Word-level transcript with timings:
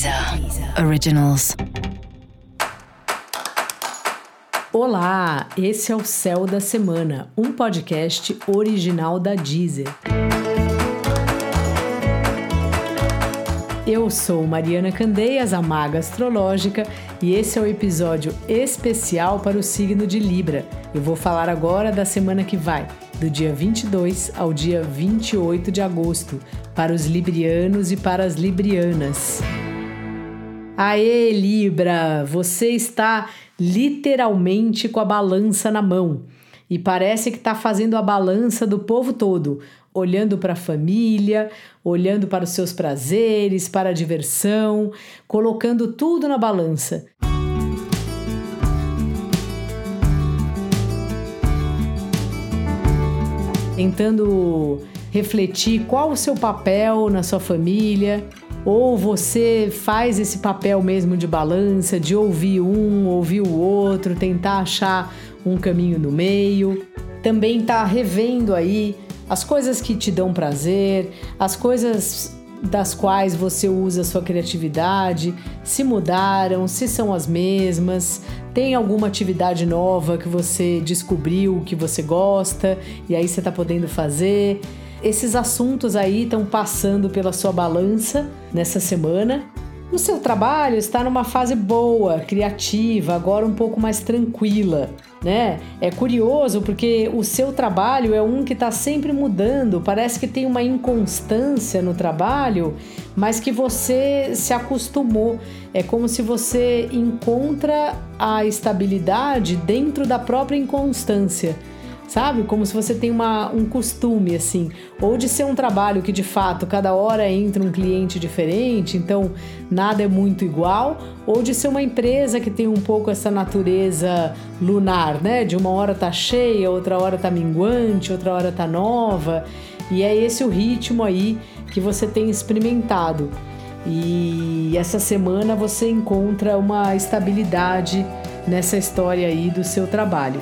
Deezer 0.00 0.82
Originals. 0.82 1.54
Olá, 4.72 5.46
esse 5.58 5.92
é 5.92 5.96
o 5.96 6.02
Céu 6.02 6.46
da 6.46 6.58
Semana, 6.58 7.30
um 7.36 7.52
podcast 7.52 8.34
original 8.46 9.20
da 9.20 9.34
Deezer. 9.34 9.88
Eu 13.86 14.08
sou 14.08 14.46
Mariana 14.46 14.90
Candeias, 14.90 15.52
a 15.52 15.60
maga 15.60 15.98
astrológica, 15.98 16.86
e 17.20 17.34
esse 17.34 17.58
é 17.58 17.62
o 17.62 17.66
episódio 17.66 18.34
especial 18.48 19.40
para 19.40 19.58
o 19.58 19.62
signo 19.62 20.06
de 20.06 20.18
Libra. 20.18 20.64
Eu 20.94 21.02
vou 21.02 21.14
falar 21.14 21.50
agora 21.50 21.92
da 21.92 22.06
semana 22.06 22.42
que 22.42 22.56
vai, 22.56 22.88
do 23.16 23.28
dia 23.28 23.52
22 23.52 24.32
ao 24.34 24.54
dia 24.54 24.82
28 24.82 25.70
de 25.70 25.82
agosto, 25.82 26.40
para 26.74 26.90
os 26.90 27.04
librianos 27.04 27.92
e 27.92 27.98
para 27.98 28.24
as 28.24 28.36
librianas. 28.36 29.42
Aê, 30.82 31.30
Libra! 31.30 32.24
Você 32.24 32.70
está 32.70 33.28
literalmente 33.60 34.88
com 34.88 34.98
a 34.98 35.04
balança 35.04 35.70
na 35.70 35.82
mão 35.82 36.22
e 36.70 36.78
parece 36.78 37.30
que 37.30 37.36
está 37.36 37.54
fazendo 37.54 37.98
a 37.98 38.02
balança 38.02 38.66
do 38.66 38.78
povo 38.78 39.12
todo, 39.12 39.60
olhando 39.92 40.38
para 40.38 40.54
a 40.54 40.56
família, 40.56 41.50
olhando 41.84 42.26
para 42.26 42.44
os 42.44 42.50
seus 42.50 42.72
prazeres, 42.72 43.68
para 43.68 43.90
a 43.90 43.92
diversão, 43.92 44.90
colocando 45.28 45.92
tudo 45.92 46.26
na 46.26 46.38
balança. 46.38 47.04
Tentando 53.76 54.80
refletir 55.10 55.84
qual 55.84 56.10
o 56.10 56.16
seu 56.16 56.34
papel 56.34 57.10
na 57.10 57.22
sua 57.22 57.38
família, 57.38 58.26
ou 58.64 58.96
você 58.96 59.72
faz 59.72 60.18
esse 60.18 60.38
papel 60.38 60.82
mesmo 60.82 61.16
de 61.16 61.26
balança, 61.26 61.98
de 61.98 62.14
ouvir 62.14 62.60
um, 62.60 63.06
ouvir 63.06 63.40
o 63.40 63.50
outro, 63.50 64.14
tentar 64.14 64.58
achar 64.58 65.14
um 65.44 65.56
caminho 65.56 65.98
no 65.98 66.10
meio. 66.10 66.86
Também 67.22 67.62
tá 67.62 67.84
revendo 67.84 68.54
aí 68.54 68.96
as 69.28 69.44
coisas 69.44 69.80
que 69.80 69.94
te 69.94 70.10
dão 70.10 70.32
prazer, 70.32 71.12
as 71.38 71.56
coisas 71.56 72.36
das 72.62 72.94
quais 72.94 73.34
você 73.34 73.68
usa 73.68 74.04
sua 74.04 74.20
criatividade, 74.20 75.34
se 75.64 75.82
mudaram, 75.82 76.68
se 76.68 76.86
são 76.86 77.12
as 77.12 77.26
mesmas, 77.26 78.22
tem 78.52 78.74
alguma 78.74 79.06
atividade 79.06 79.64
nova 79.64 80.18
que 80.18 80.28
você 80.28 80.80
descobriu 80.80 81.62
que 81.64 81.74
você 81.74 82.02
gosta 82.02 82.78
e 83.08 83.16
aí 83.16 83.26
você 83.26 83.40
está 83.40 83.50
podendo 83.50 83.88
fazer. 83.88 84.60
Esses 85.02 85.34
assuntos 85.34 85.96
aí 85.96 86.24
estão 86.24 86.44
passando 86.44 87.08
pela 87.08 87.32
sua 87.32 87.50
balança 87.52 88.28
nessa 88.52 88.78
semana. 88.78 89.44
O 89.90 89.98
seu 89.98 90.20
trabalho 90.20 90.76
está 90.76 91.02
numa 91.02 91.24
fase 91.24 91.56
boa, 91.56 92.20
criativa, 92.20 93.14
agora 93.14 93.44
um 93.44 93.54
pouco 93.54 93.80
mais 93.80 93.98
tranquila, 93.98 94.88
né? 95.20 95.58
É 95.80 95.90
curioso 95.90 96.62
porque 96.62 97.10
o 97.12 97.24
seu 97.24 97.52
trabalho 97.52 98.14
é 98.14 98.22
um 98.22 98.44
que 98.44 98.52
está 98.52 98.70
sempre 98.70 99.12
mudando, 99.12 99.80
parece 99.80 100.20
que 100.20 100.28
tem 100.28 100.46
uma 100.46 100.62
inconstância 100.62 101.82
no 101.82 101.92
trabalho, 101.92 102.76
mas 103.16 103.40
que 103.40 103.50
você 103.50 104.30
se 104.34 104.52
acostumou. 104.52 105.40
É 105.74 105.82
como 105.82 106.06
se 106.08 106.22
você 106.22 106.88
encontra 106.92 107.96
a 108.16 108.44
estabilidade 108.44 109.56
dentro 109.56 110.06
da 110.06 110.20
própria 110.20 110.56
inconstância 110.56 111.56
sabe? 112.10 112.42
Como 112.42 112.66
se 112.66 112.74
você 112.74 112.92
tem 112.92 113.08
uma, 113.08 113.52
um 113.52 113.64
costume, 113.66 114.34
assim, 114.34 114.68
ou 115.00 115.16
de 115.16 115.28
ser 115.28 115.44
um 115.44 115.54
trabalho 115.54 116.02
que 116.02 116.10
de 116.10 116.24
fato 116.24 116.66
cada 116.66 116.92
hora 116.92 117.30
entra 117.30 117.62
um 117.62 117.70
cliente 117.70 118.18
diferente, 118.18 118.96
então 118.96 119.30
nada 119.70 120.02
é 120.02 120.08
muito 120.08 120.44
igual, 120.44 120.98
ou 121.24 121.40
de 121.40 121.54
ser 121.54 121.68
uma 121.68 121.80
empresa 121.80 122.40
que 122.40 122.50
tem 122.50 122.66
um 122.66 122.80
pouco 122.80 123.12
essa 123.12 123.30
natureza 123.30 124.34
lunar, 124.60 125.22
né? 125.22 125.44
De 125.44 125.56
uma 125.56 125.70
hora 125.70 125.94
tá 125.94 126.10
cheia, 126.10 126.68
outra 126.68 126.98
hora 126.98 127.16
tá 127.16 127.30
minguante, 127.30 128.10
outra 128.10 128.34
hora 128.34 128.50
tá 128.50 128.66
nova, 128.66 129.44
e 129.88 130.02
é 130.02 130.12
esse 130.12 130.42
o 130.42 130.48
ritmo 130.48 131.04
aí 131.04 131.38
que 131.72 131.78
você 131.78 132.08
tem 132.08 132.28
experimentado. 132.28 133.30
E 133.86 134.74
essa 134.76 134.98
semana 134.98 135.54
você 135.54 135.88
encontra 135.88 136.58
uma 136.58 136.96
estabilidade 136.96 138.04
nessa 138.48 138.76
história 138.76 139.28
aí 139.28 139.48
do 139.48 139.62
seu 139.62 139.86
trabalho 139.86 140.40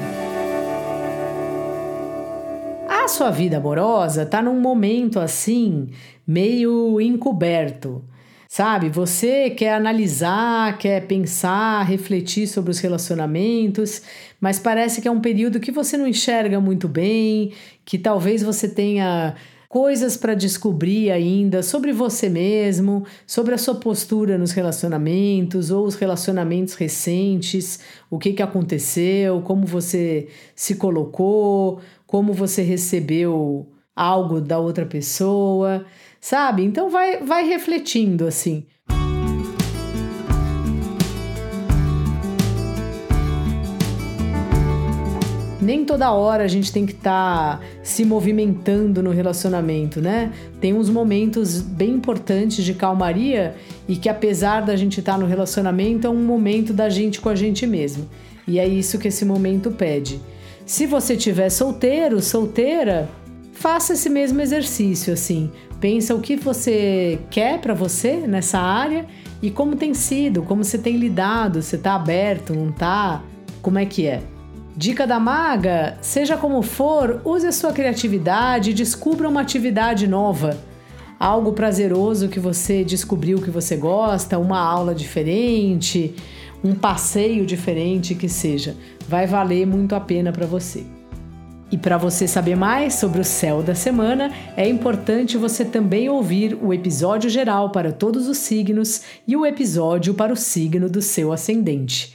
sua 3.19 3.31
vida 3.33 3.57
amorosa 3.57 4.25
tá 4.25 4.41
num 4.41 4.61
momento 4.61 5.19
assim, 5.19 5.89
meio 6.25 7.01
encoberto. 7.01 8.05
Sabe, 8.49 8.89
você 8.89 9.51
quer 9.51 9.75
analisar, 9.75 10.79
quer 10.79 11.05
pensar, 11.07 11.83
refletir 11.83 12.47
sobre 12.47 12.71
os 12.71 12.79
relacionamentos, 12.79 14.03
mas 14.41 14.61
parece 14.61 15.03
que 15.03 15.09
é 15.09 15.11
um 15.11 15.21
período 15.21 15.59
que 15.59 15.73
você 15.73 15.97
não 15.97 16.07
enxerga 16.07 16.61
muito 16.61 16.87
bem, 16.87 17.53
que 17.85 17.99
talvez 17.99 18.41
você 18.41 18.69
tenha 18.69 19.35
coisas 19.69 20.17
para 20.17 20.35
descobrir 20.35 21.11
ainda 21.11 21.63
sobre 21.63 21.93
você 21.93 22.29
mesmo, 22.29 23.05
sobre 23.27 23.55
a 23.55 23.59
sua 23.59 23.75
postura 23.75 24.39
nos 24.39 24.53
relacionamentos 24.53 25.71
ou 25.71 25.87
os 25.87 25.95
relacionamentos 25.95 26.75
recentes, 26.75 27.79
o 28.11 28.19
que, 28.19 28.33
que 28.33 28.43
aconteceu, 28.43 29.43
como 29.43 29.67
você 29.67 30.29
se 30.57 30.77
colocou, 30.77 31.81
como 32.07 32.33
você 32.33 32.63
recebeu 32.63 33.69
algo 33.95 34.41
da 34.41 34.59
outra 34.59 34.87
pessoa, 34.87 35.85
sabe? 36.21 36.65
Então 36.65 36.89
vai, 36.89 37.23
vai 37.23 37.47
refletindo 37.47 38.27
assim. 38.27 38.67
Nem 45.61 45.85
toda 45.85 46.13
hora 46.13 46.45
a 46.45 46.49
gente 46.49 46.73
tem 46.73 46.87
que 46.87 46.93
estar 46.93 47.59
tá 47.59 47.65
se 47.83 48.05
movimentando 48.05 49.03
no 49.03 49.11
relacionamento, 49.11 50.01
né? 50.01 50.33
Tem 50.61 50.73
uns 50.73 50.89
momentos 50.89 51.61
bem 51.61 51.91
importantes 51.91 52.65
de 52.65 52.75
calmaria 52.75 53.57
e 53.89 53.97
que 53.97 54.09
apesar 54.09 54.61
da 54.63 54.77
gente 54.77 55.01
estar 55.01 55.15
tá 55.15 55.19
no 55.19 55.27
relacionamento 55.27 56.07
é 56.07 56.11
um 56.11 56.25
momento 56.25 56.73
da 56.73 56.89
gente 56.89 57.21
com 57.21 57.29
a 57.29 57.35
gente 57.35 57.67
mesmo. 57.67 58.09
E 58.47 58.59
é 58.59 58.67
isso 58.67 58.99
que 58.99 59.09
esse 59.09 59.25
momento 59.25 59.71
pede. 59.71 60.21
Se 60.65 60.87
você 60.87 61.17
tiver 61.17 61.51
solteiro, 61.51 62.21
solteira, 62.21 63.09
faça 63.53 63.95
esse 63.95 64.09
mesmo 64.09 64.41
exercício 64.41 65.13
assim. 65.13 65.51
Pensa 65.81 66.15
o 66.15 66.21
que 66.21 66.37
você 66.37 67.19
quer 67.31 67.61
para 67.61 67.75
você 67.75 68.17
nessa 68.27 68.59
área 68.59 69.07
e 69.43 69.51
como 69.51 69.77
tem 69.77 69.95
sido, 69.95 70.43
como 70.43 70.63
você 70.63 70.79
tem 70.79 70.97
lidado, 70.97 71.63
você 71.63 71.77
tá 71.77 71.95
aberto, 71.95 72.55
não 72.55 72.71
tá? 72.71 73.23
Como 73.61 73.79
é 73.79 73.87
que 73.87 74.07
é? 74.07 74.23
Dica 74.79 75.09
da 75.09 75.19
maga: 75.19 75.99
seja 76.01 76.37
como 76.37 76.63
for, 76.63 77.21
use 77.25 77.45
a 77.45 77.51
sua 77.51 77.73
criatividade 77.73 78.71
e 78.71 78.75
descubra 78.75 79.29
uma 79.29 79.41
atividade 79.41 80.07
nova. 80.07 80.57
Algo 81.19 81.53
prazeroso 81.53 82.29
que 82.29 82.39
você 82.39 82.85
descobriu 82.85 83.43
que 83.43 83.51
você 83.51 83.77
gosta, 83.77 84.39
uma 84.39 84.61
aula 84.61 84.95
diferente, 84.95 86.15
um 86.63 86.77
passeio 86.77 87.45
diferente 87.45 88.15
que 88.15 88.29
seja, 88.29 88.77
vai 89.09 89.27
valer 89.27 89.67
muito 89.67 89.97
a 89.97 90.01
pena 90.01 90.31
para 90.31 90.47
você. 90.47 90.87
E 91.73 91.77
para 91.77 91.99
você 91.99 92.29
saber 92.29 92.55
mais 92.55 92.95
sobre 92.95 93.21
o 93.21 93.25
céu 93.25 93.65
da 93.65 93.75
semana, 93.75 94.31
é 94.57 94.69
importante 94.69 95.37
você 95.37 95.65
também 95.65 96.09
ouvir 96.09 96.57
o 96.63 96.73
episódio 96.73 97.29
geral 97.29 97.73
para 97.73 97.91
todos 97.91 98.29
os 98.29 98.39
signos 98.39 99.03
e 99.27 99.37
o 99.37 99.45
episódio 99.45 100.15
para 100.15 100.33
o 100.33 100.37
signo 100.37 100.89
do 100.89 101.03
seu 101.03 101.33
ascendente. 101.33 102.15